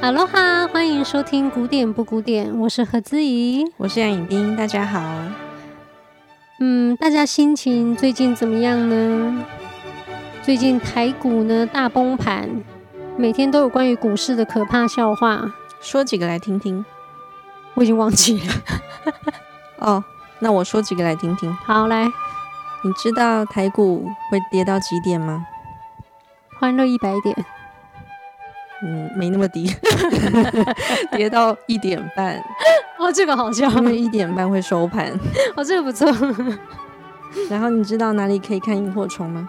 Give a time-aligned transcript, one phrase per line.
[0.00, 4.98] 哈喽哈，欢迎收听古典不古典，我是何姿怡，我是杨颖冰，大家好。
[6.58, 9.44] 嗯，大家心情最近怎么样呢？
[10.42, 12.48] 最近台股呢大崩盘，
[13.18, 15.52] 每天都有关于股市的可怕笑话，
[15.82, 16.82] 说几个来听听。
[17.74, 18.54] 我已经忘记了。
[19.80, 20.02] 哦，
[20.38, 21.52] 那我说几个来听听。
[21.52, 22.06] 好，来，
[22.82, 25.46] 你知道台股会跌到几点吗？
[26.58, 27.36] 欢乐一百点。
[28.82, 29.70] 嗯，没那么低，
[31.12, 32.42] 跌到一点半。
[32.98, 35.10] 哦，这个好笑，因为一点半会收盘。
[35.56, 36.06] 哦，这个不错。
[37.48, 39.48] 然后你知道哪里可以看萤火虫吗？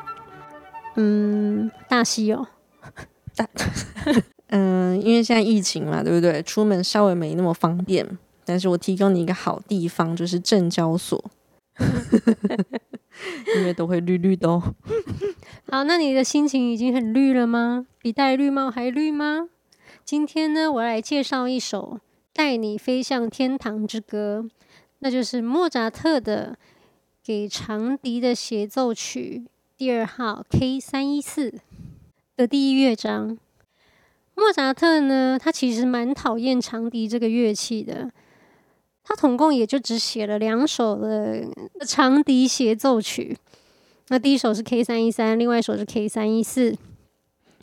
[0.95, 2.47] 嗯，大西哦。
[3.35, 3.47] 大。
[4.49, 6.43] 嗯，因为现在疫情嘛，对不对？
[6.43, 8.05] 出门稍微没那么方便。
[8.43, 11.23] 但是我提供你一个好地方，就是证交所。
[13.55, 14.61] 因为都会绿绿的哦。
[15.73, 17.87] 好，那你的心情已经很绿了吗？
[18.01, 19.47] 比戴绿帽还绿吗？
[20.03, 21.97] 今天呢，我来介绍一首
[22.33, 24.43] 《带你飞向天堂之歌》，
[24.99, 26.57] 那就是莫扎特的
[27.23, 29.45] 给长笛的协奏曲
[29.77, 31.53] 第二号 K 三一四
[32.35, 33.37] 的第一乐章。
[34.35, 38.11] 莫扎特呢，他其实蛮讨厌长笛这个乐器的。
[39.05, 41.47] 他总共也就只写了两首的
[41.87, 43.37] 长笛协奏曲，
[44.11, 46.77] 那第一首是 K 三一三，另外一首是 K 三一四。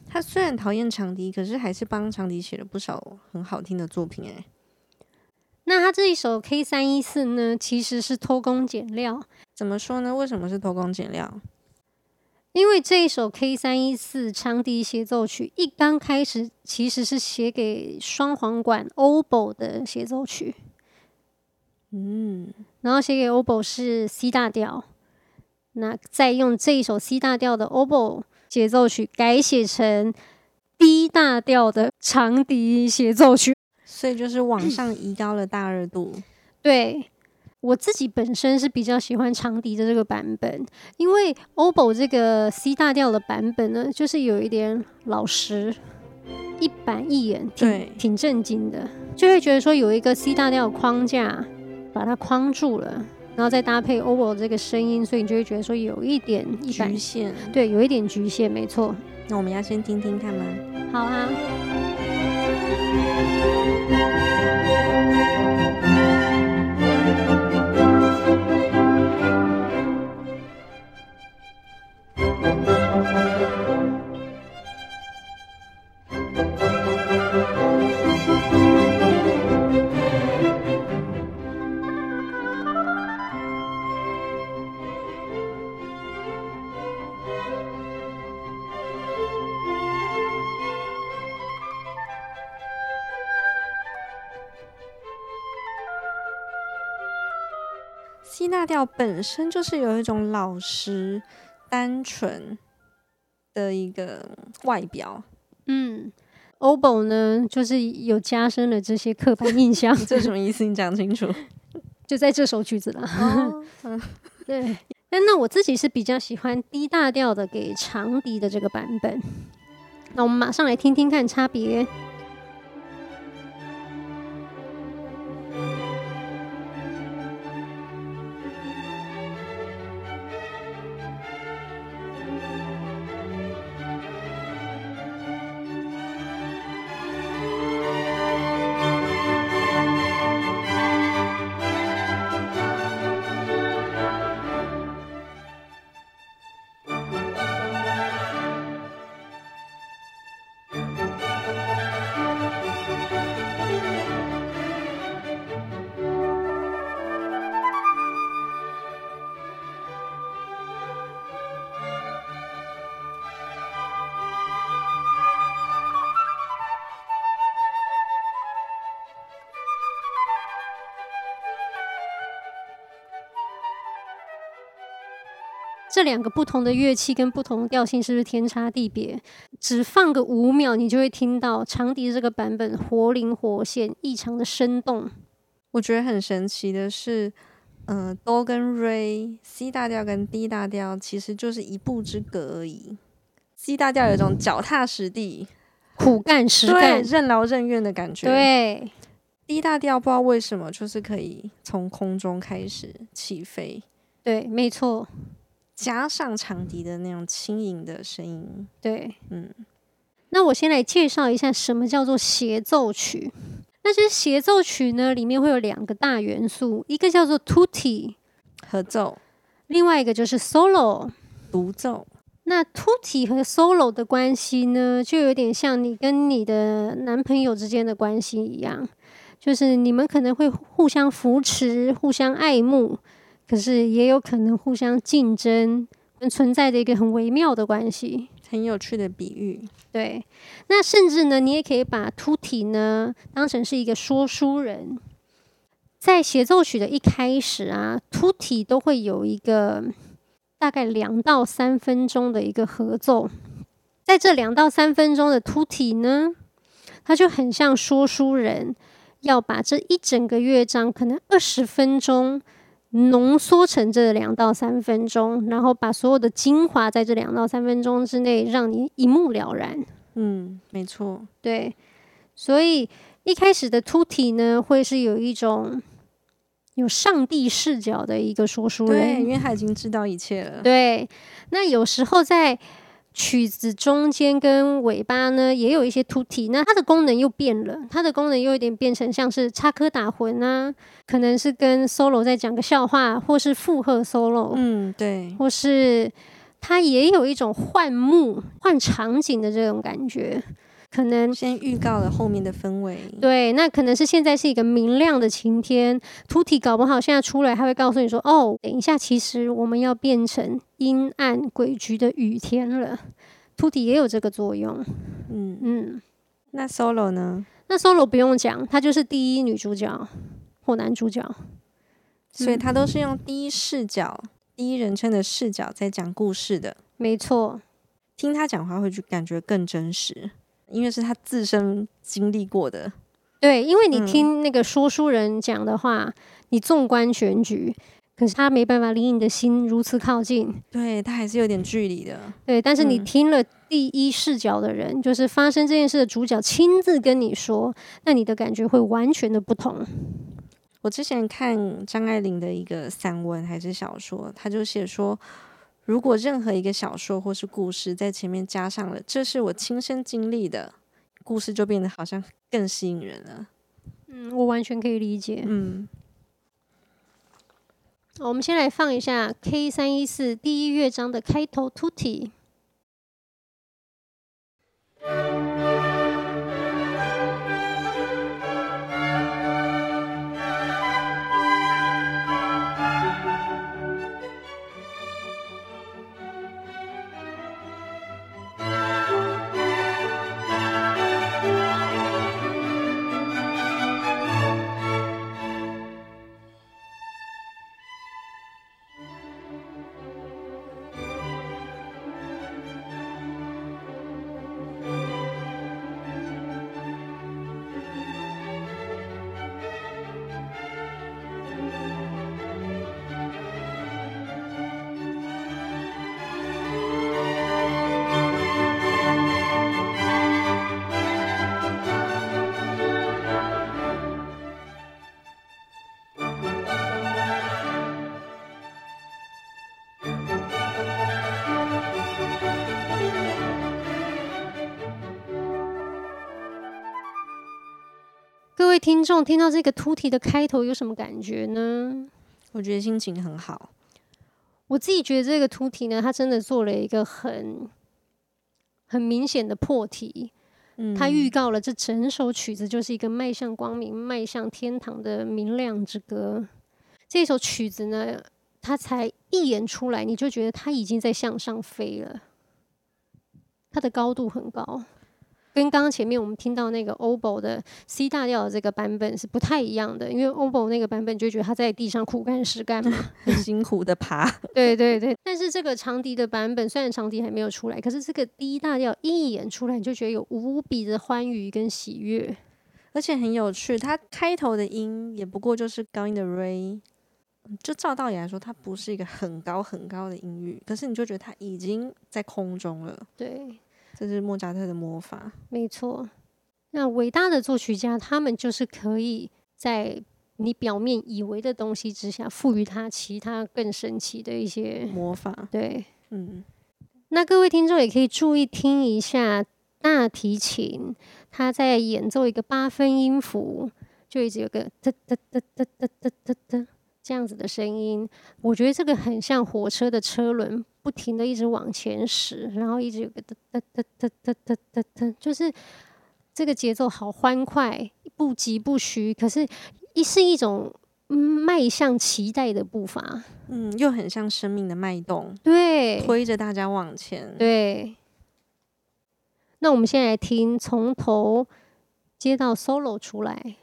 [0.09, 4.47] 他虽然讨厌长笛，可是还是帮长笛写了不少很好听的作品诶。
[5.65, 9.21] 那他这一首 K 三一四呢，其实是偷工减料。
[9.53, 10.17] 怎么说呢？
[10.17, 11.39] 为什么是偷工减料？
[12.53, 20.55] 因为这一首 K 三一四长笛协奏曲一刚开始其实是写给双簧管 oboe 的协奏曲。
[21.91, 24.83] 嗯，然后写给 oboe 是 C 大调，
[25.79, 30.13] 那再用这一首 C 大调的 oboe 协奏曲改写成
[30.77, 36.13] D 大调的长笛协奏曲，所以就是往上移高了大二度。
[36.61, 37.11] 对，
[37.61, 45.75] 我自己本身是比较喜欢长笛的这个版本，因为 oboe 这个 C 大调的版本呢，就是有一点老实、
[46.61, 51.47] 一板一眼，对，挺正经的，就会觉得说有一个 C 大调框架。
[51.91, 53.05] 把它框住了，
[53.39, 58.93] 然后再搭配 oboe 这个声音，所以你就会觉得说有一点一局限，对，有一点局限，没错。
[59.29, 60.45] 那我们要先听听看吗？
[60.93, 61.29] 好啊。
[98.51, 101.23] 大调本身就是有一种老实、
[101.69, 102.57] 单纯
[103.55, 105.23] 的一个外表。
[105.67, 106.13] 嗯
[106.59, 109.95] ，oboe 呢，就是有加深了这些刻板印象。
[110.07, 110.65] 这什么意思？
[110.65, 111.27] 你讲清楚。
[112.07, 113.03] 就在这首曲子了。
[113.03, 113.65] 哦、
[114.47, 114.77] 对。
[115.11, 119.21] 但那我自己是比较喜欢低大调的给长笛的这个版本。
[120.15, 121.87] 那我们马上来听听看差别。
[175.99, 179.21] 这两个不同的乐器跟不同的调性是不是天差地别？
[179.59, 185.11] 只放个五秒，你就会听到长笛这个版本活灵活现、异常的生动。
[185.73, 187.33] 我觉得很神奇的是，
[187.87, 192.97] 嗯、呃，哆跟瑞，C 大调跟 D 大调其实就是一步之隔而已。
[193.57, 195.49] C 大调有一种脚踏实地、
[195.97, 198.29] 苦干实干、任劳任怨的感觉。
[198.29, 198.93] 对
[199.49, 203.83] ，D 大调不知道为什么就是可以从空中开始起飞。
[204.23, 205.09] 对，没错。
[205.79, 209.49] 加上长笛的那种轻盈的声音，对，嗯，
[210.31, 213.31] 那我先来介绍一下什么叫做协奏曲。
[213.85, 218.17] 那其实协奏曲呢，里面会有两个大元素，一个叫做 tutti
[218.69, 219.19] 合奏，
[219.69, 221.09] 另外一个就是 solo
[221.53, 222.05] 独奏。
[222.43, 228.89] 那 tutti 和 solo 的关系呢，就有点像你跟你的男朋友之间的关系一样，
[229.39, 232.99] 就是你们可能会互相扶持、互相爱慕，
[233.49, 235.89] 可是也有可能互相竞争，
[236.31, 238.29] 存在着一个很微妙的关系。
[238.51, 239.63] 很有趣的比喻，
[239.93, 240.25] 对。
[240.69, 244.99] 那甚至呢，你也可以把 tutti 呢当成是一个说书人。
[245.99, 249.85] 在协奏曲的一开始啊，tutti 都会有一个
[250.59, 253.29] 大概两到三分钟的一个合奏。
[254.03, 256.31] 在这两到三分钟的 tutti 呢，
[257.05, 258.75] 它就很像说书人
[259.21, 262.41] 要把这一整个乐章可能二十分钟。
[262.91, 269.85] 浓缩成这两到三分钟，然后把所有的精华在这两到三分钟之内让你一目了然。
[270.15, 271.75] 嗯，没错，对。
[272.35, 272.89] 所以
[273.25, 275.83] 一开始的 tutti 呢，会是有一种
[276.75, 280.63] 有上帝视角的一个说书人，对，因为他已经知道一切了。
[280.63, 281.09] 对。
[281.51, 282.59] 那有时候在
[283.21, 290.73] 曲子中间跟尾巴呢，也有一些 tutti，那它的功能又变了，它的功能又有点变成像是插科打诨啊，
[291.05, 296.09] 可能是跟 solo 在讲个笑话，或是附和 solo，嗯，对，或是
[296.61, 300.41] 它也有一种换幕、换场景的这种感觉，
[300.99, 302.99] 可能先预告了后面的氛围。
[303.21, 312.99] 对，那可能是现在是一个明亮的晴天，tutti 搞不好现在出来，他会告诉你说：“哦，等一下，其实我们要变成。”阴暗诡谲的雨天了
[313.57, 314.85] ，tutti 也有这个作用。
[315.31, 316.03] 嗯嗯，
[316.51, 317.47] 那 solo 呢？
[317.69, 320.09] 那 solo 不用讲，他就是第一女主角
[320.61, 321.25] 或男主角，
[322.33, 326.77] 所以他都是用第一视角、嗯、第一人称的视角在讲故事的。
[326.97, 327.61] 没错，
[328.17, 330.31] 听他讲话会就感觉更真实，
[330.71, 332.93] 因为是他自身经历过的。
[333.41, 336.15] 对，因为你听那个说书人讲的话，嗯、
[336.51, 337.75] 你纵观全局。
[338.17, 342.19] 可是他没办法离你的心如此靠近，对，他还是有点距离的。
[342.45, 347.73] 对，但是你听了第一视角的人，嗯、就是发生这件事的主角亲自跟你说，
[348.07, 349.87] 那你的感觉会完全的不同。
[350.83, 355.17] 我之前看张爱玲的一个散文还是小说，他就写说，
[355.89, 360.75] 如果任何一个小说或是故事在前面加上了“这是我亲身经历的”，
[361.25, 363.49] 故事就变得好像更吸引人了。
[364.09, 365.43] 嗯，我完全可以理解。
[365.47, 365.89] 嗯。
[368.19, 372.33] 我们先来放一下 K 三一四第一乐章的开头 Tutti。
[438.79, 442.09] 位听众，听到这个 tutti 的开头有什么感觉呢？
[442.53, 443.71] 我觉得心情很好。
[444.69, 447.69] 我自己觉得这个 tutti 呢，它真的做了一个很
[448.87, 450.31] 很明显的破题。
[450.77, 456.47] 嗯，它预告了这整首曲子就是一个迈向光明、迈向天堂的明亮之歌。
[457.09, 458.23] 这首曲子呢，
[458.63, 462.23] 它才一演出来，你就觉得它已经在向上飞了。
[463.73, 464.85] 它的高度很高。
[465.59, 472.93] 跟刚刚前面我们听到那个 oboe 的 C 大调的这个版本是不太一样的，因为 oboe 那个版本就觉得他在地上苦干实干嘛，
[473.25, 474.31] 很辛苦的爬。
[474.55, 482.37] 对对对，但是这个长笛的版本虽然长笛还没有出来，可是这个 D 大调一演出来，你就觉得有无比的欢愉跟喜悦，
[482.93, 483.77] 而且很有趣。
[483.77, 486.81] 它开头的音也不过就是高音的 Re，
[487.63, 493.07] 就照道理来说，它不是一个很高很高的音域，可是你就觉得它已经在空中了。
[493.17, 493.59] 对。
[493.97, 496.09] 这是莫扎特的魔法，没错。
[496.71, 500.03] 那伟大的作曲家，他们就是可以在
[500.37, 505.49] 你表面以为的东西之下，赋予他其他更神奇的一些魔法。
[505.51, 506.45] 对，嗯。
[507.09, 509.45] 那各位听众也可以注意听一下
[509.81, 510.95] 大提琴，
[511.31, 513.71] 他在演奏一个八分音符，
[514.09, 516.67] 就一直有个哒哒哒哒哒哒哒哒
[517.09, 518.07] 这样子的声音。
[518.43, 523.23] 我觉得这个很像火车的车轮，不停的一直往前驶，然后一直有个
[525.19, 525.51] 就是
[526.35, 529.49] 这个节奏好欢快，不疾不徐，可是
[529.95, 530.71] 一是一种。
[531.11, 537.97] 迈向期待的步伐，嗯，又很像生命的脉动，对，推着大家往前，对。
[539.61, 541.47] 那我们现在来听从头
[542.19, 543.57] 接到 solo 出来。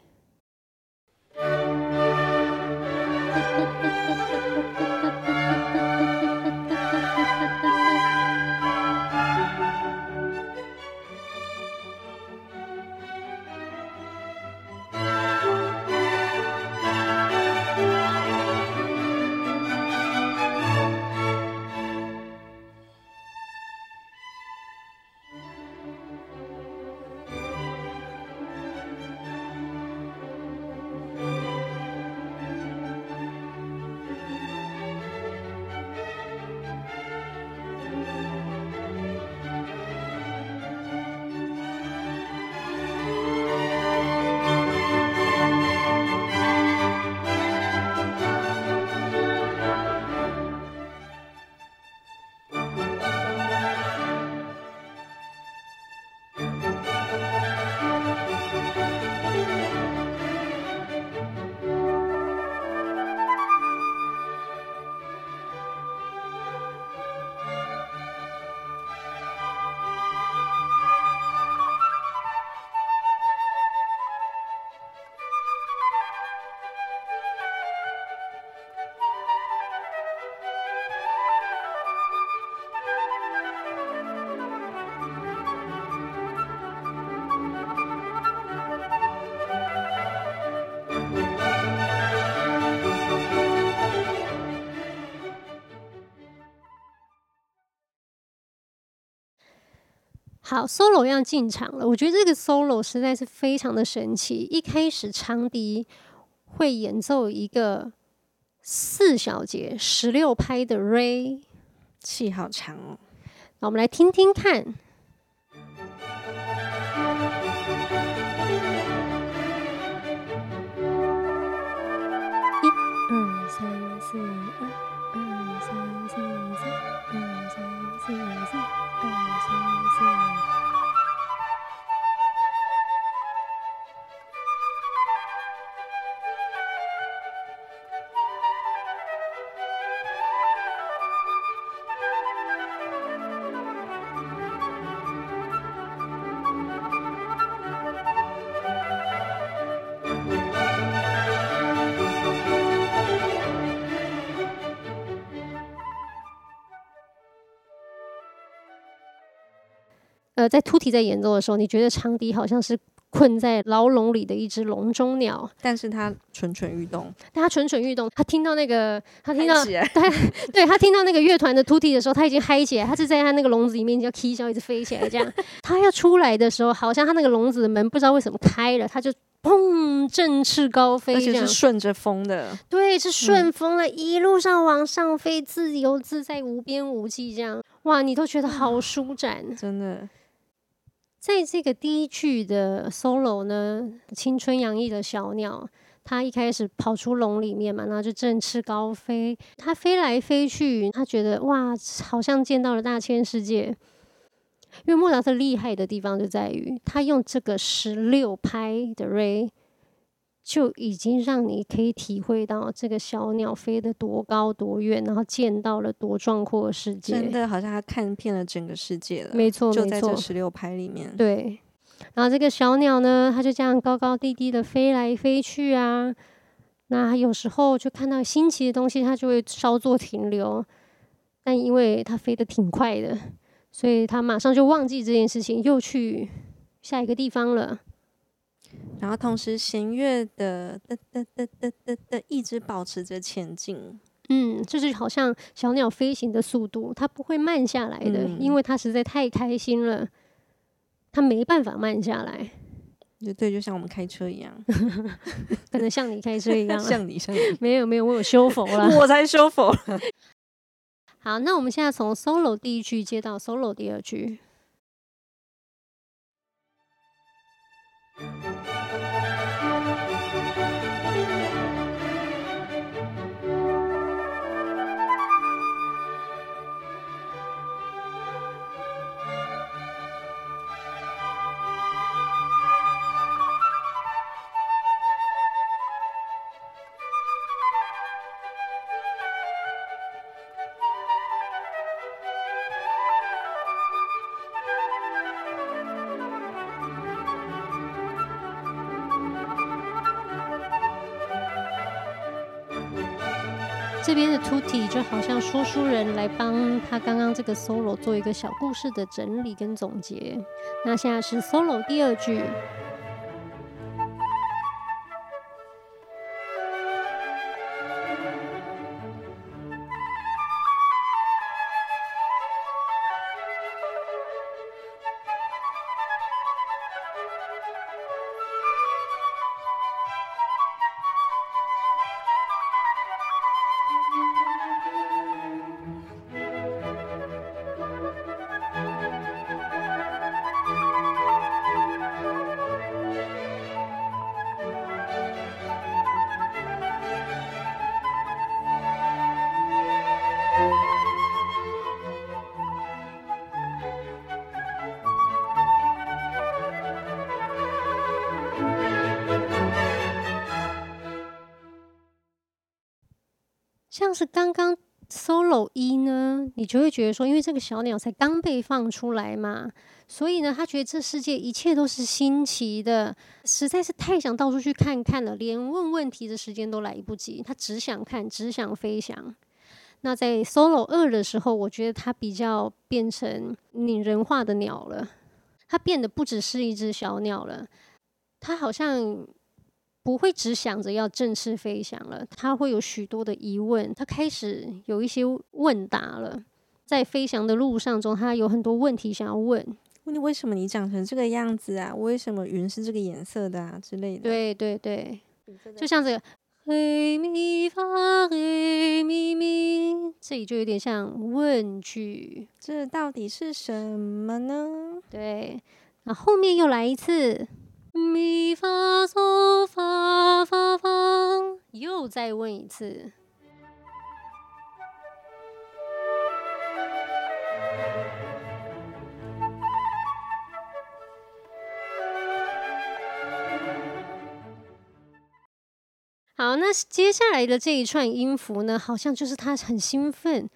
[100.56, 101.86] 好，solo 要进场了。
[101.86, 104.36] 我觉得这个 solo 实在是非常的神奇。
[104.50, 105.86] 一开始长笛
[106.46, 107.92] 会演奏一个
[108.62, 111.42] 四小节十六拍的 Re，
[112.00, 112.98] 气好长哦。
[113.58, 114.74] 那我们来听听看。
[160.46, 162.78] 呃，在突提在演奏的时候，你觉得长笛好像是
[163.10, 167.12] 困在牢笼里的一只笼中鸟，但是它蠢蠢欲动。
[167.32, 169.82] 但它蠢蠢欲动，他听到那个，他听到，对，
[170.52, 175.32] 对他听到那个乐团的突提的时候，他已经嗨起来，他是在他那个笼子里面，叫 K 笑一直飞起来，这样。
[175.62, 179.12] 他要出来的时候，好像他那个笼子的门不知道为什么开了，他就
[179.42, 190.08] 砰，振翅高飞，而且是顺着风的，对，是顺风的，嗯、一路上往上飞，自由自在，无边无际，这样，哇，你都觉得好舒展，真的。
[191.26, 195.68] 在这个第一句的 solo 呢，青春洋溢的小鸟，
[196.04, 203.76] 它一开始跑出笼里面嘛，然后就振翅高飞，它飞来飞去，它觉得哇，好像见到了大千世界。
[204.84, 209.48] 因为莫扎特厉害的地方就在于，他用这个十六拍的 ray。
[210.46, 217.14] 就已经让你可以体会到这个小鸟飞得多高多远，然后见到了多壮阔的世界。
[217.14, 219.34] 真的好像他看遍了整个世界了。
[219.34, 221.12] 没错，没错，就在这十六拍里面。
[221.16, 221.58] 对，
[222.14, 226.14] 然后这个小鸟呢，它就这样高高低低的飞来飞去啊。
[226.86, 230.64] 那有时候就看到新奇的东西，它就会稍作停留。
[231.42, 233.18] 但因为它飞得挺快的，
[233.72, 236.30] 所以它马上就忘记这件事情，又去
[236.82, 237.80] 下一个地方了。
[239.00, 240.80] 然后同时弦乐的
[242.28, 250.08] 一直保持着前进，嗯，就是好像小鸟飞行的速度，它不会慢下来的，嗯、因为它实在太开心了，
[251.12, 252.50] 它没办法慢下来。
[253.18, 254.52] 就对，就像我们开车一样
[255.72, 259.74] 可能像你开车一样，像你，像你，没有没有，我有修佛了，我才修佛。
[261.20, 264.38] 好，那我们现在从 solo 第一句接到 solo 第二句。
[304.96, 310.42] 就好像说书人来帮他刚刚这个 solo 做一个小故事的整理跟总结。
[310.86, 312.40] 那现在是 solo 第二句。
[364.16, 364.74] 是刚刚
[365.10, 369.70] solo 一呢，你就会觉得说，因为这个小鸟才刚被放出来嘛，
[370.08, 379.34] 所以呢，他觉得这世界一切都是新奇的，实在是太想到处去看看了，连问问题的时间都来不及，他只想看，只想飞翔。
[380.00, 385.06] 那在 solo 二的时候，我觉得它比较变成拟人化的鸟了，
[385.68, 387.66] 它变得不只是一只小鸟了，
[388.40, 389.26] 它好像。
[390.06, 396.44] 不会只想着要正式飞翔了，他会有许多的疑问，他开始有一些问答了。
[396.84, 399.66] 在飞翔的路上中，他有很多问题想要问。
[400.04, 401.92] 问你为什么你长成这个样子啊？
[401.92, 403.80] 为什么云是这个颜色的啊？
[403.82, 404.22] 之类的。
[404.22, 405.20] 对对对，
[405.74, 406.22] 就像这个
[406.66, 412.46] 黑咪发黑咪咪，这里就有点像问句。
[412.60, 415.02] 这到底是什么呢？
[415.10, 415.60] 对，
[416.04, 417.48] 那后面又来一次。
[417.96, 420.88] 咪发嗦发发发，
[421.72, 423.12] 又再问一次。
[436.38, 440.50] 好，那接下来的这一串音符呢，好像就是他很兴奋，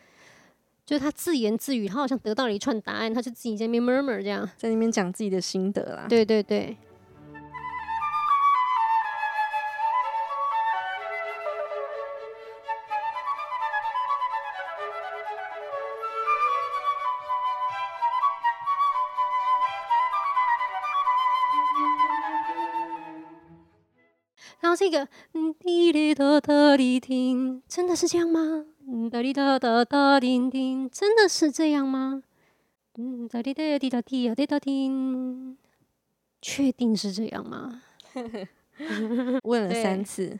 [0.85, 6.07] 就是他自言自语，他好像得到了一串答案，他就自己在那边 murmur 这样，在那边讲自己的心得啦。
[6.07, 6.76] 对对对。
[24.80, 28.64] 这个嗯滴哩哒哒哩叮，真的是这样吗？
[28.88, 32.22] 嗯哒哩哒哒哒叮叮，真的是这样吗？
[32.96, 35.58] 嗯哒哩哒滴哒滴呀滴哒叮，
[36.40, 37.82] 确定是这样吗？
[39.42, 40.38] 问了三次。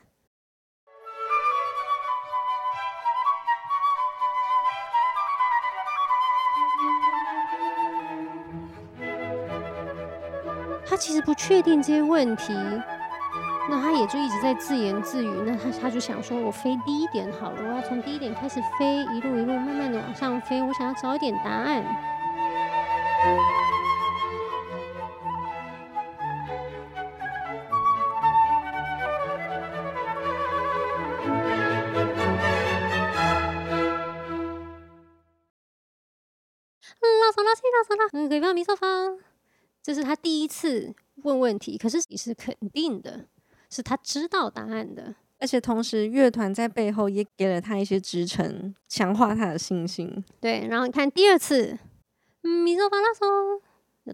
[10.83, 12.51] 他其实不确定这些问题。
[13.69, 21.85] 那他也就一直在自言自语，那他他就想说，我飞低一点好了，我要从低一点开始飞，一路一路慢慢的往上飞，我想要找一点答案。
[38.13, 39.17] 嗯，给方米索方，
[39.81, 40.93] 这是他第一次
[41.23, 43.27] 问问题，可是你是肯定的。
[43.73, 50.23] 是他知道答案的，而且同时乐团在背后也给了他一些支撑，强化他的信心。
[50.41, 51.79] 对，然后你看第二次，
[52.41, 53.61] 咪嗦发拉嗦，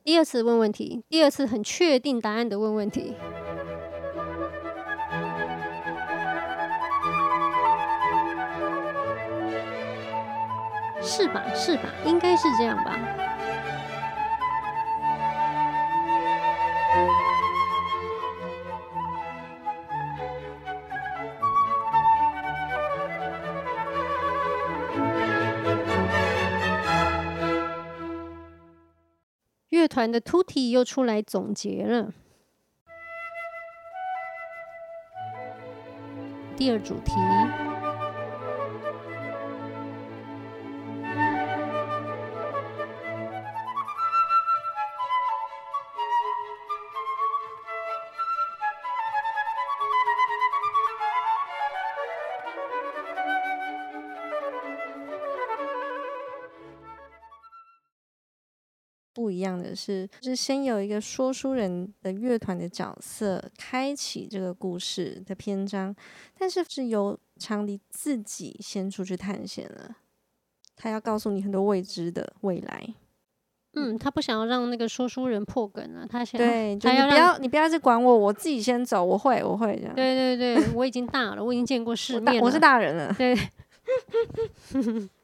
[0.04, 3.16] 第二次问问题，第二次很确定答案的问问题，
[11.02, 11.52] 是吧？
[11.56, 11.90] 是吧？
[12.06, 13.17] 应该是这样吧。
[29.98, 32.14] 团的 Tutti 又出来总结了
[36.56, 37.14] 第二主题。
[59.78, 65.96] 是，就是先有一个说书人的乐团的角色开启这个故事的篇章，
[66.38, 69.96] 但是是由长笛自己先出去探险了，
[70.76, 72.96] 他要告诉你很多未知的未来。
[73.74, 79.94] 嗯，他不想要让那个说书人破梗啊，他想对，就你不要你不要再管我，我自己先走，我会我会这样。
[79.94, 83.14] 对对对，我已经大了，我已经见过世面了，我，我是大人了。
[83.14, 83.38] 对。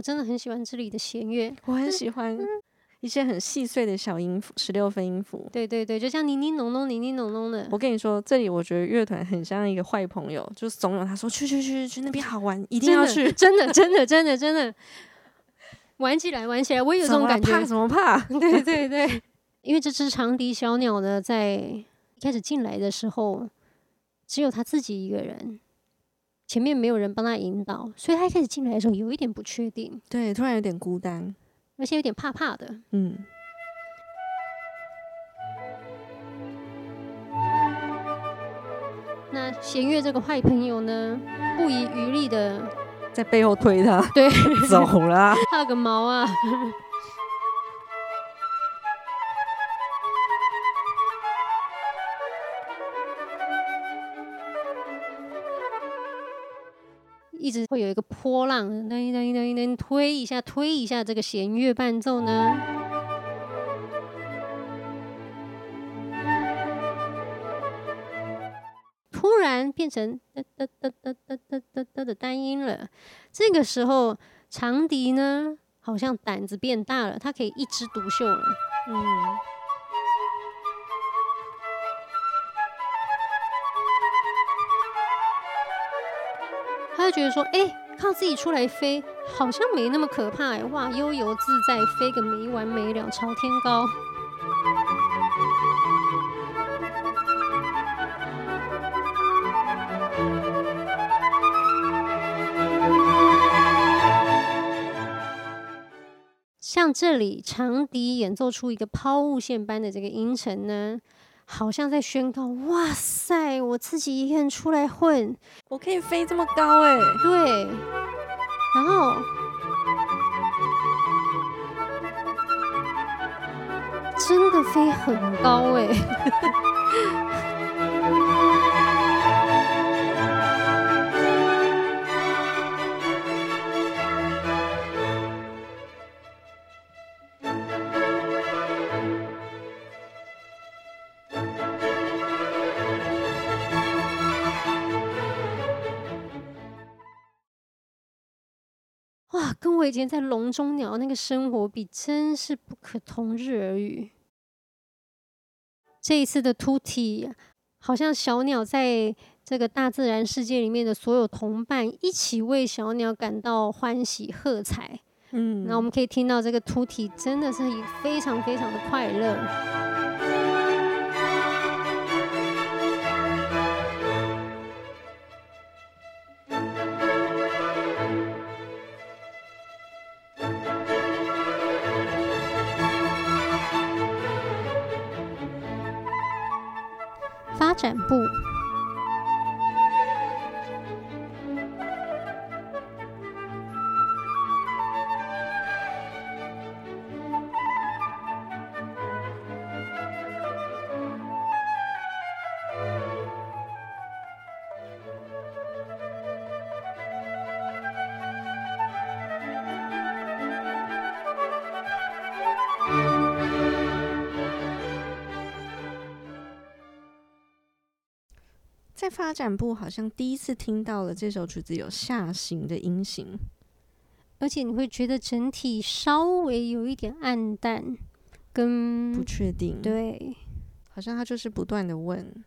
[0.00, 2.34] 我真的很喜欢这里的弦乐，我很喜欢
[3.00, 5.46] 一些很细碎的小音符，十六分音符。
[5.52, 7.68] 对对对，就像呢呢浓浓、呢呢浓浓的。
[7.70, 14.74] 我跟你说，这里我觉得乐团很像一个坏朋友，就怂恿他说去去去去那边好玩，一定要去，真的真的真的真的
[15.98, 17.52] 玩起来玩起来，我也有这种感觉。
[17.52, 18.18] 怕什么怕？
[18.40, 19.22] 对对对，
[19.60, 21.84] 因为这只长笛小鸟呢，在一
[22.22, 23.46] 开始进来的时候，
[24.26, 25.60] 只有他自己一个人。
[26.50, 31.32] 前面没有人帮他引导，所以他一开始进来的时候有一点不确定，对，突然有点孤单，
[31.78, 32.74] 而且有点怕怕的。
[32.90, 33.16] 嗯。
[39.30, 41.20] 那弦月这个坏朋友呢，
[41.56, 42.60] 不遗余力的
[43.12, 44.28] 在背后推他，对，
[44.68, 46.26] 走了，怕个毛啊！
[57.50, 58.88] 一直会有一个波浪，
[59.76, 62.56] 推一下，推一下，这个弦乐伴奏呢，
[69.10, 71.12] 突然变成哒哒哒哒
[71.48, 72.88] 哒哒哒的单音了。
[73.32, 74.16] 这个时候，
[74.48, 78.44] 长笛呢，好像胆子变大了，它可以一枝独秀了。
[78.86, 78.94] 嗯。
[87.10, 89.02] 觉得说：“哎、靠自己出来飞，
[89.36, 90.56] 好像没那么可怕！
[90.68, 93.86] 哇，悠游自在，飞个没完没了，朝天高。”
[106.60, 110.98] 像这里长笛演奏出一个抛物线般的这个音程呢。
[111.52, 113.60] 好像在宣告，哇塞！
[113.60, 115.36] 我自己一个人出来混，
[115.68, 116.96] 我可以飞这么高哎！
[117.24, 117.64] 对，
[118.76, 119.16] 然后
[124.16, 125.88] 真的飞很高哎！
[125.88, 127.29] 跟
[149.80, 154.10] 我以前在笼中鸟那个生活比，真是不可同日而语。
[156.02, 157.30] 这一次的突体，
[157.78, 165.00] 好像小鸟在这个大自然世界里面的所有同伴一起为小鸟感到欢喜喝彩。
[165.30, 167.62] 嗯，那我们可以听到这个突体真的是
[168.02, 169.99] 非常非常的快乐。
[187.80, 188.28] 展部。
[219.00, 223.28] 在发展部好像第一次听到了这首曲子有下行的音型，
[224.40, 227.96] 而且你会觉得整体稍微有一点暗淡，
[228.52, 229.80] 跟不确定。
[229.80, 230.36] 对，
[230.90, 232.44] 好像他就是不断的问，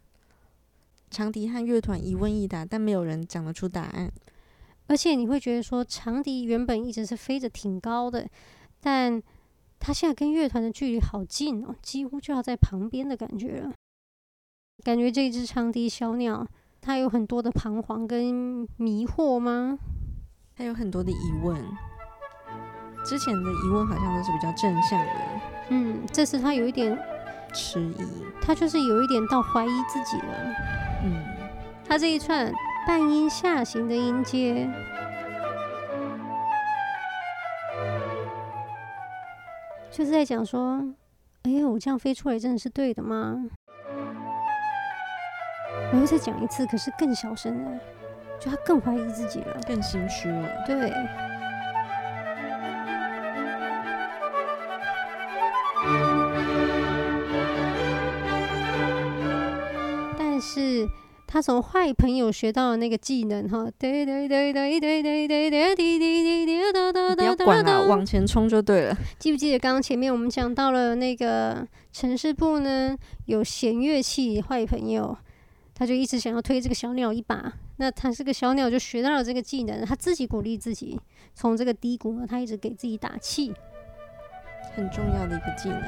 [1.09, 4.11] 长笛和乐团一问一答，但没有人讲得出答案。
[4.85, 8.29] 而且你会觉得说，长笛原本一直是飞着挺高的，
[8.79, 9.19] 但
[9.79, 13.73] 他现在跟乐团的距离好近哦，几乎就要在旁边的感觉了。
[14.81, 16.47] 感觉这只长笛小鸟，
[16.81, 19.77] 它有很多的彷徨跟迷惑吗？
[20.55, 21.57] 它有很多的疑问。
[23.05, 25.11] 之前的疑问好像都是比较正向的，
[25.69, 26.97] 嗯，这次他有一点
[27.53, 28.05] 迟疑，
[28.41, 30.55] 他就是有一点到怀疑自己了。
[31.03, 31.21] 嗯，
[31.85, 32.49] 他这一串
[32.87, 34.69] 半音下行的音阶，
[39.91, 40.81] 就是在讲说，
[41.43, 43.49] 哎呀，我这样飞出来真的是对的吗？
[45.93, 47.79] 我又再讲一次，可是更小声了，
[48.39, 50.91] 就他更怀疑自己了，更心虚了，对。
[60.17, 60.87] 但是
[61.27, 66.45] 他从坏朋友学到的那个技能哈，对对对对对对对对对对
[67.15, 68.97] 对，不要管了，往前冲就对了。
[69.19, 72.97] 记不记得刚刚前面我们讲到了那个城市部呢？
[73.25, 75.15] 有弦乐器坏朋友，
[75.75, 77.53] 他就一直想要推这个小鸟一把。
[77.77, 80.99] 那他这个小鸟就学到了这个技能，他自己鼓励自己，
[81.33, 83.53] 从这个低谷呢，他一直给自己打气，
[84.75, 85.81] 很重要的一个技能。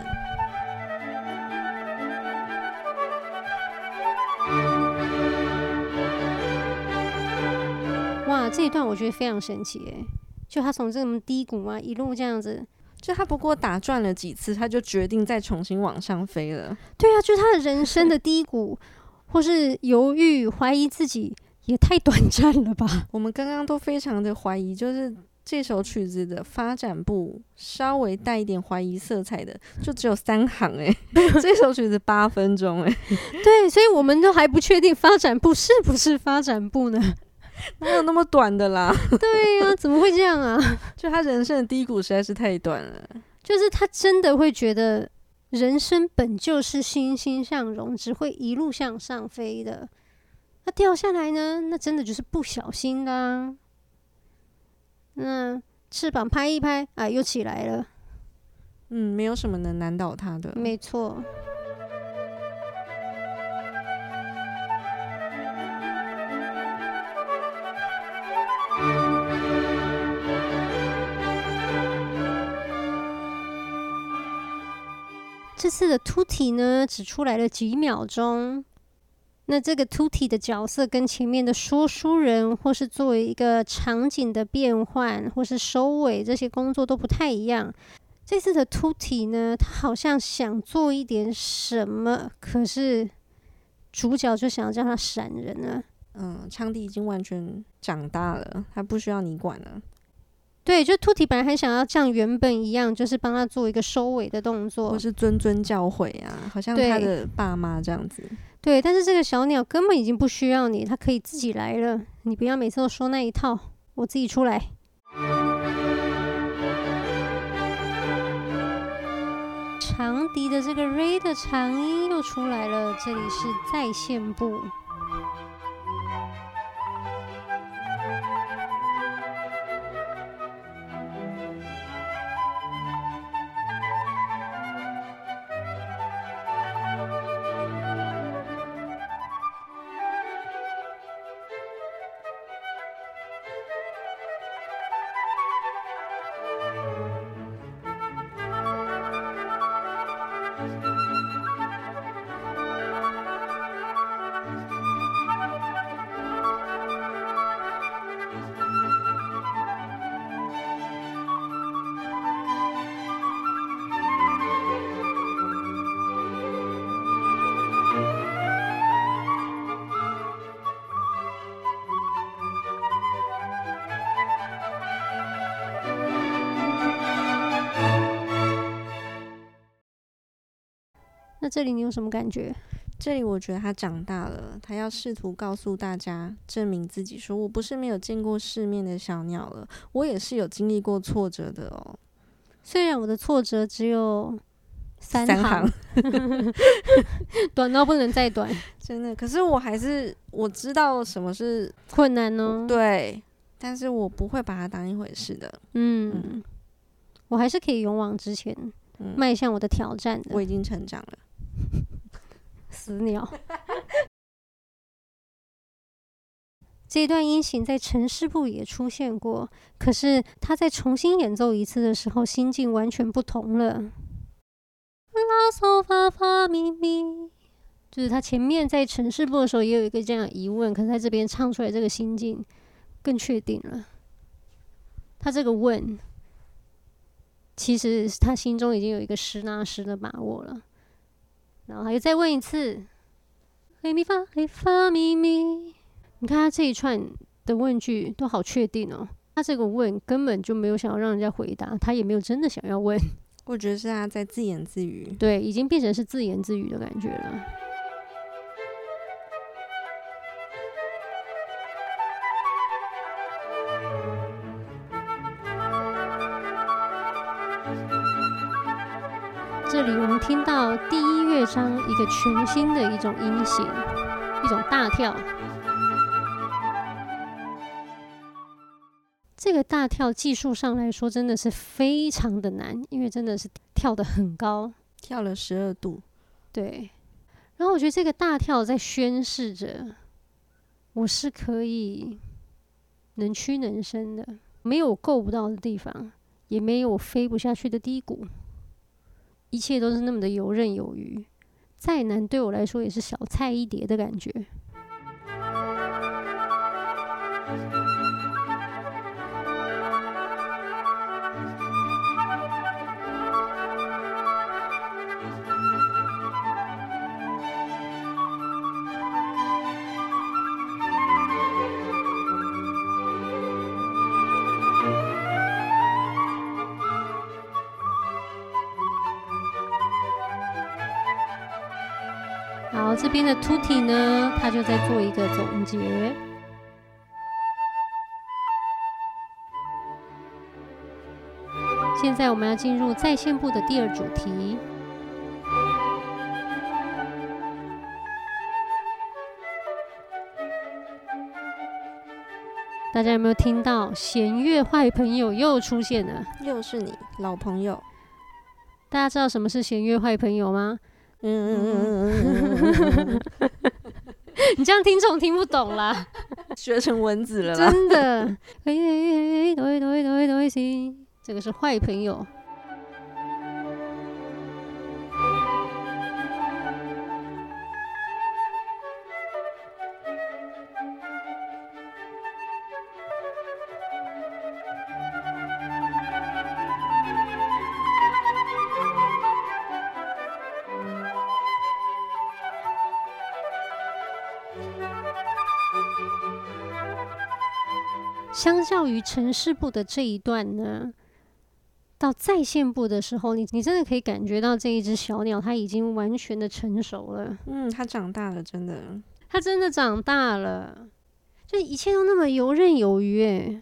[8.27, 10.03] 哇，这一段我觉得非常神奇诶，
[10.47, 12.65] 就他从这么低谷啊，一路这样子，
[12.99, 16.75] 就他不过打转了几次，他就决定再重新往上飞了。
[16.97, 18.77] 对啊，就他的人生的低谷，
[19.35, 23.07] 或是犹豫、怀疑自己，也太短暂了吧？
[23.11, 25.13] 我们刚刚都非常的怀疑，就是。
[25.47, 30.97] 这首曲子的发展部稍微带一点怀疑色彩的，就只有三行诶、欸。
[31.39, 32.97] 这首曲子八分钟诶、欸，
[33.43, 36.99] 对，所以我们都还不确定发展部是不是发展部呢？
[37.77, 38.91] 哪有那么短的啦？
[39.19, 40.59] 对呀、啊，怎么会这样啊？
[40.97, 43.07] 就他人生的低谷实在是太短了。
[43.43, 45.07] 就是他真的会觉得
[45.55, 49.87] 人生本就是欣欣向荣，只会一路向上飞的。
[50.65, 51.61] 那掉下来呢？
[51.61, 53.55] 那真的就是不小心啦、啊。
[55.13, 57.87] 那翅膀拍一拍啊，又起来了。
[58.89, 60.53] 嗯，没有什么能难倒他的。
[60.55, 61.23] 没错。
[75.65, 78.63] 这次的突体呢，只出来了几秒钟。
[79.47, 87.73] 那这个突体的角色跟前面的说书人，或是作为一个场景的变换，或是收尾这些工作都不太一样。
[88.23, 93.09] 这次的突体呢，他好像想做一点什么，可是
[93.91, 95.81] 主角就想要叫他闪人了。
[96.13, 99.81] 嗯，长笛已经完全长大了，他不需要你管了。
[100.65, 108.23] 对，就 Tutti 本来很想要像原本一样，就是帮他做一个收尾的动作，或是谆谆教诲啊，好像他的爸妈这样子。
[108.61, 112.01] 对，但是这个小鸟根本已经不需要你，它可以自己来了。
[112.23, 113.59] 你不要每次都说那一套，
[113.93, 114.59] 我自己出来。
[119.79, 124.59] 长笛的这个 Re 的长音又出来了，这里是再现部。
[181.55, 182.53] 这里你有什么感觉？
[182.99, 191.95] 这里我觉得他长大了，他要试图告诉大家，证明自己，说我不是没有见过世面的小鸟了，我也是有经历过挫折的哦。
[192.61, 194.37] 虽然我的挫折只有
[194.99, 195.73] 三行，三行
[197.55, 199.15] 短到不能再短，真的。
[199.15, 202.65] 可是我还是我知道什么是困难哦。
[202.67, 203.23] 对，
[203.57, 205.49] 但是我不会把它当一回事的。
[205.71, 206.43] 嗯，嗯，
[207.29, 208.53] 我还是可以勇往直前。
[209.15, 210.29] 迈、嗯、向我的挑战的。
[210.31, 211.17] 我已经成长了，
[212.69, 213.27] 死鸟。
[216.87, 223.91] 这段音型在城市部也出现过，可是他在重新演奏一次的时候，心境完全不同了。
[225.11, 227.29] 拉嗦发发咪咪，
[227.91, 232.45] 就是他前面在城市部的时候也有一个这样疑问，可是在这边唱出来，这个心境
[233.01, 233.87] 更确定了。
[235.19, 235.99] 他这个问，
[237.57, 240.61] 其实他心中已经有一个实拿实的把握了。
[241.67, 242.81] 然后他又再问一次，
[243.81, 245.73] 黑咪发黑发咪咪。
[246.19, 247.01] 你看他这一串
[247.45, 249.07] 的问句都好确定哦。
[249.35, 252.97] 他这个问根本就没有想要让人家回答，他也没有真的想要问。
[253.45, 257.45] 我觉得是他在自言自语，对，已经变成是自言自语的感觉了。
[269.85, 273.63] 里我们听到第一乐章一个全新的一种音型，
[274.43, 275.15] 一种大跳。
[279.37, 286.01] 这个大跳技术上来说真的是非常的难，因为真的是跳得很高，跳了十二度。
[286.51, 286.89] 对，
[287.57, 289.85] 然后我觉得这个大跳在宣示着
[290.93, 292.19] 我是可以
[293.15, 294.25] 能屈能伸的，
[294.63, 296.11] 没有够不到的地方，
[296.47, 298.25] 也没有飞不下去的低谷，
[299.49, 301.25] 一切都是那么的游刃有余，
[301.77, 304.31] 再难对我来说也是小菜一碟的感觉。
[333.15, 336.13] 边的 Tutti 呢，他就在做一个总结。
[342.01, 344.57] 现在我们要进入在线部的第二主题。
[352.93, 353.93] 大家有没有听到？
[353.93, 357.81] 弦乐坏朋友又出现了，又是你，老朋友。
[358.89, 360.79] 大家知道什么是弦乐坏朋友吗？
[361.27, 363.49] 嗯嗯嗯嗯嗯，
[364.57, 366.05] 你这样听众听不懂啦，
[366.55, 368.37] 学成蚊子了，真的。
[371.23, 372.25] 这个是坏朋友。
[398.85, 400.93] 相较于城市部的这一段呢，
[401.97, 407.35] 到在线部的时候，你你真的可以感觉到这一只小鸟它已经完全的成熟了。
[407.47, 410.87] 嗯，它长大了，真的，它真的长大了，
[411.47, 413.59] 就一切都那么游刃有余，诶。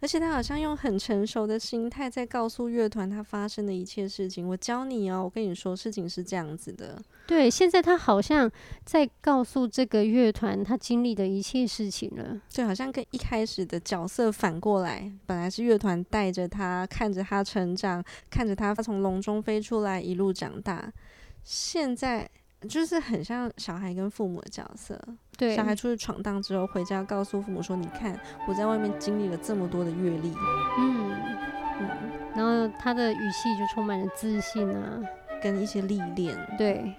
[0.00, 4.48] 而且他好像用很成熟的心态在告诉乐团他发生的一切事情。
[4.48, 7.00] 我教你哦，我跟你说，事情是这样子的。
[7.26, 8.50] 对，现在他好像
[8.84, 12.40] 在告诉这个乐团他经历的一切事情了。
[12.48, 20.92] 就好像跟一开始的角色反过来，本来是乐团带着他，看着他成长，看着他从笼中飞出来，一路长大。
[21.44, 22.28] 现在。
[22.68, 25.02] 就是很像小孩跟父母的角色，
[25.40, 28.14] 对，小孩出去闯荡之后回家，告诉父母说：“你看，
[28.46, 30.34] 我在外面经历了这么多的阅历。”
[30.78, 31.10] 嗯
[31.80, 31.88] 嗯，
[32.36, 35.00] 然后他的语气就充满了自信啊，
[35.42, 36.94] 跟一些历练，对。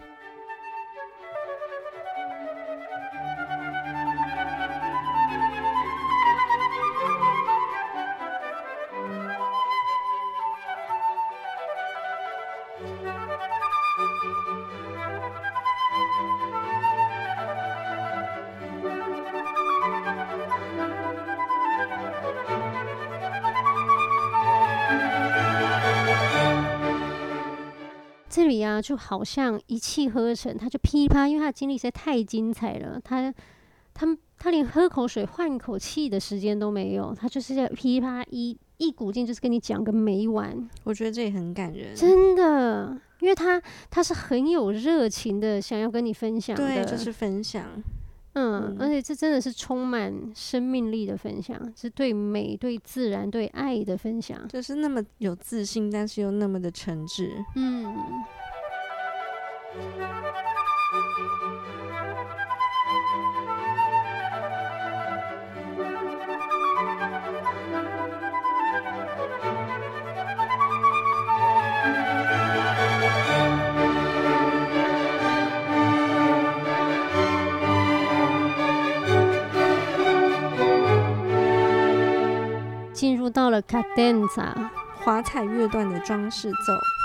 [28.91, 33.33] 就好像一气呵成，他就噼啪，因为他的经历实在太精彩了，他
[33.93, 34.05] 他
[34.37, 40.69] 他连喝口水、换口气的时间都没有，他就是在噼啪一一股劲，就是跟你讲个没完。
[40.83, 47.81] 我觉得这也很感人，真的，因为他他是很有热情的，想要跟你分享的，对，就是分享。
[48.33, 57.29] 嗯，而且这真的是充满生命力的分享，是对美、对自然、对爱的分享，就是那么有自信，但是又那么的诚挚。
[57.55, 57.93] 嗯。
[82.93, 84.53] 进入到了 cadenza
[84.93, 87.00] 华彩乐段的装饰奏。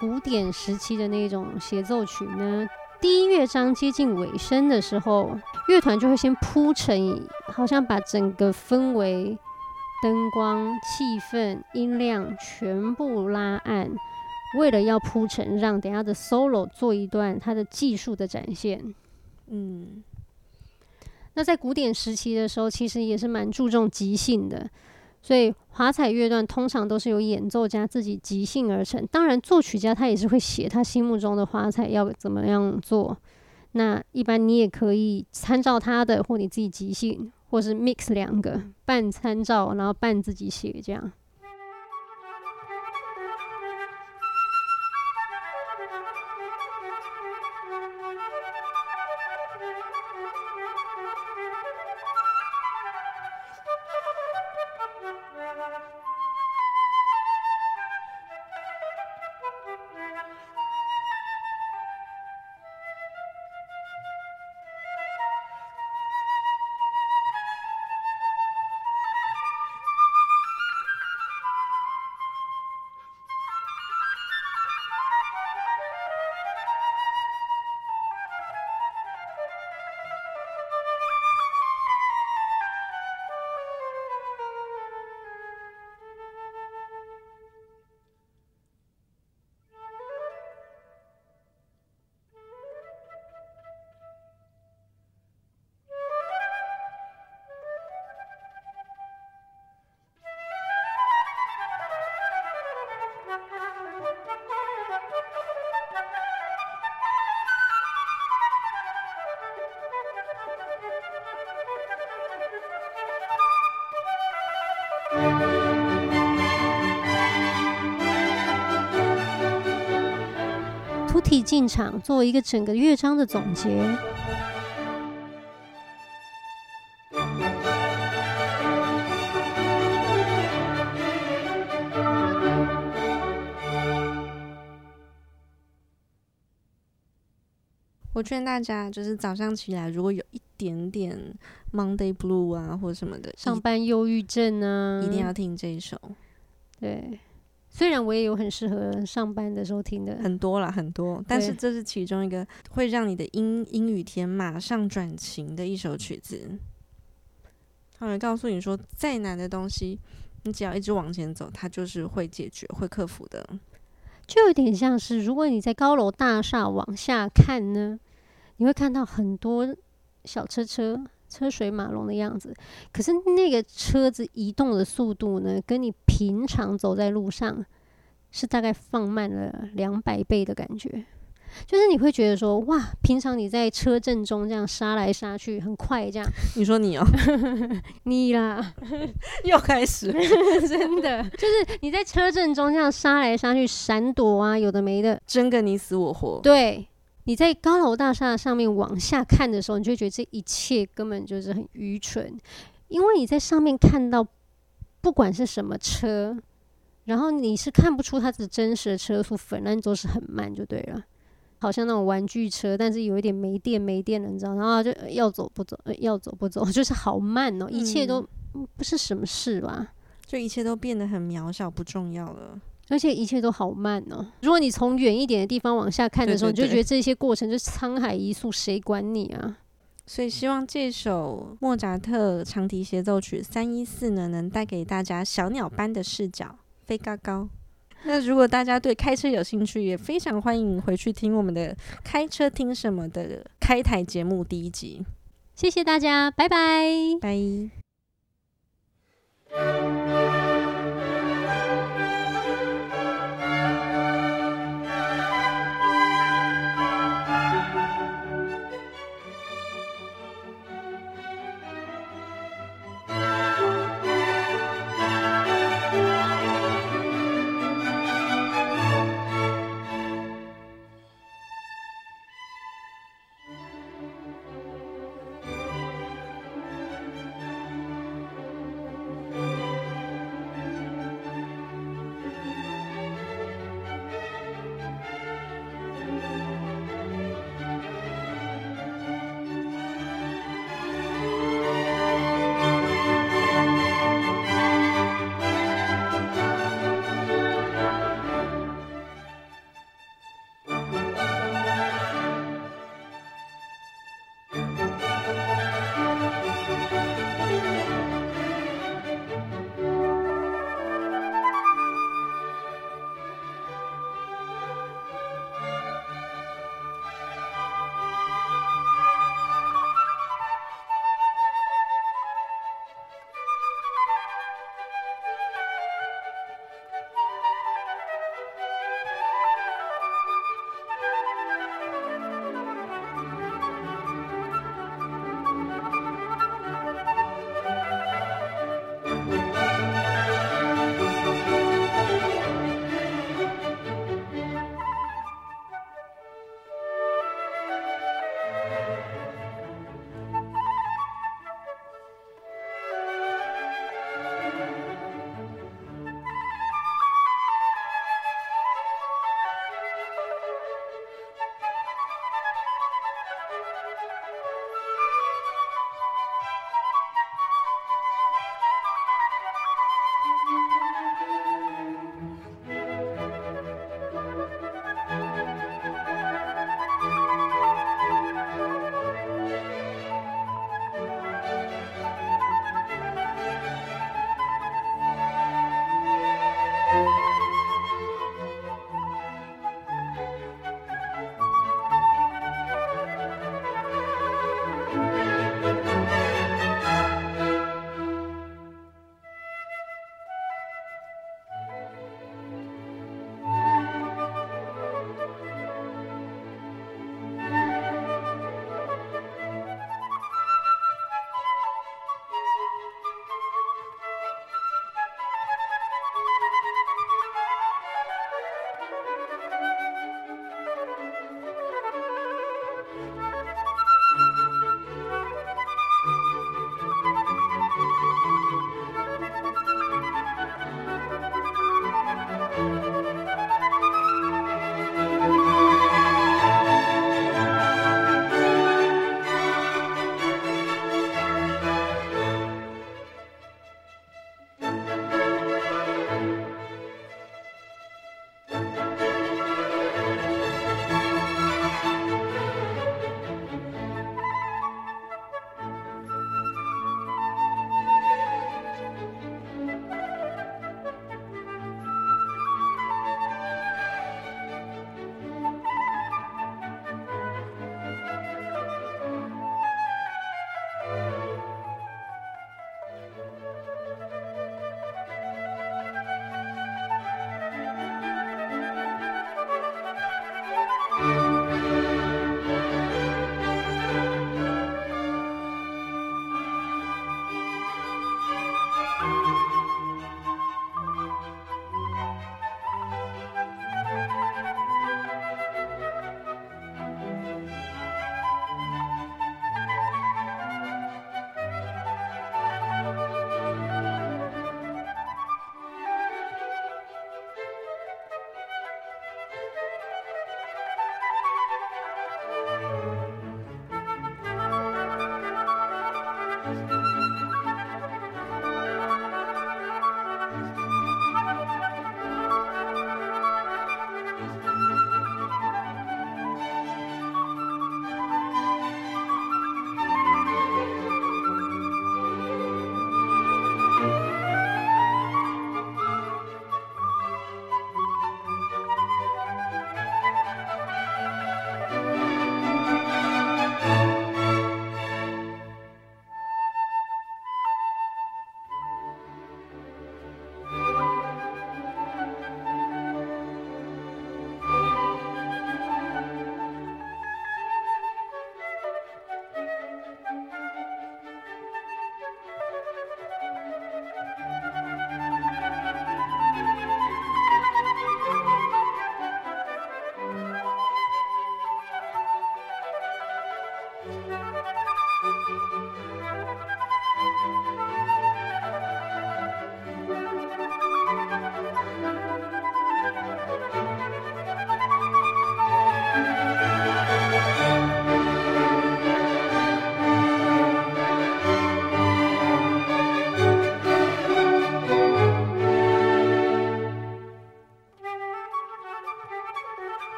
[0.00, 2.66] 古典时期的那种协奏曲呢，
[3.02, 5.38] 第一乐章接近尾声的时候，
[5.68, 9.36] 乐团就会先铺陈，好像把整个氛围、
[10.02, 13.90] 灯光、气氛、音量全部拉暗，
[14.58, 18.94] 为了要铺陈，让等下的 solo 做一段它的技术的展现。
[19.48, 20.02] 嗯。
[21.34, 24.70] 那在古典时期的时候，其实也是蛮注重即兴的，
[25.22, 29.06] 所以华彩乐段通常都是由演奏家自己即兴而成。
[29.10, 33.16] 当然，作曲家他也是会写他心目中的华彩要怎么样做。
[33.72, 41.12] 那一般你也可以参照他的，或你自己即兴，或是 mix 两个，半参照，然后半自己写这样。
[121.60, 123.68] 进场，做一个整个乐章的总结。
[138.14, 141.34] 我劝大家，就是早上起来，如果有一点点
[141.74, 145.99] Monday Blue 啊，或者什么的，上班忧郁症啊，一定要听这一首。
[147.80, 156.58] 对，虽然我也有很适合上班的时候听的，很多啦，很多，但是这是其中一个会让你的阴阴雨天马上转晴的一首曲子。
[157.98, 159.98] 他会告诉你说，再难的东西，
[160.42, 163.46] 你只要一直往前走，它就是会解决、会克服的。
[164.26, 167.98] 就有点像是，如果你在高楼大厦往下看呢？
[168.58, 169.74] 你会看到很多
[170.26, 172.52] 小车车车水马龙的样子，
[172.92, 177.64] 可是那个车子移动的速度呢，跟你平常走在路上
[178.30, 181.04] 是大概放慢了两百倍的感觉。
[181.66, 186.24] 就是你会觉得说，哇，平常你在车阵中这样杀来杀去很快，这样。
[186.56, 187.04] 你说你哦，
[188.04, 188.72] 你啦，
[189.42, 190.12] 又开始，
[190.68, 196.38] 真的，就是你在车阵中这样杀来杀去，闪躲啊，有的没的，争个你死我活。
[196.40, 196.86] 对。
[197.30, 202.36] 你在高楼大厦上面往下看的时候，你就会觉得这一切根本就是很愚蠢，
[202.88, 204.26] 因为你在上面看到
[205.00, 206.36] 不管是什么车，
[207.04, 211.00] 然后你是看不出它的真实的车速，反正都是很慢就对了，
[211.60, 218.28] 好像那种玩具车，但是有一点没电没电了，你知道，然后就要走不走，要走不走， 就是好慢哦，一切都
[218.76, 219.92] 不是什么事吧，
[220.26, 222.60] 就一切都变得很渺小，不重要了。
[222.90, 224.26] 而且一切都好慢哦。
[224.42, 229.56] 如果你从远一点的地方往下看的时候，你就觉得这些过程就是沧海一粟，谁管你啊？
[230.06, 237.48] 所以希望这首莫扎特长笛协奏曲三一四呢，能带给大家小鸟般的视角，飞高高。
[238.02, 245.04] 那如果大家对开车有兴趣，也非常欢迎回去听我们的《开车听什么》的开台节目第一集。
[245.54, 246.88] 谢谢大家，拜拜，
[249.52, 250.39] 拜。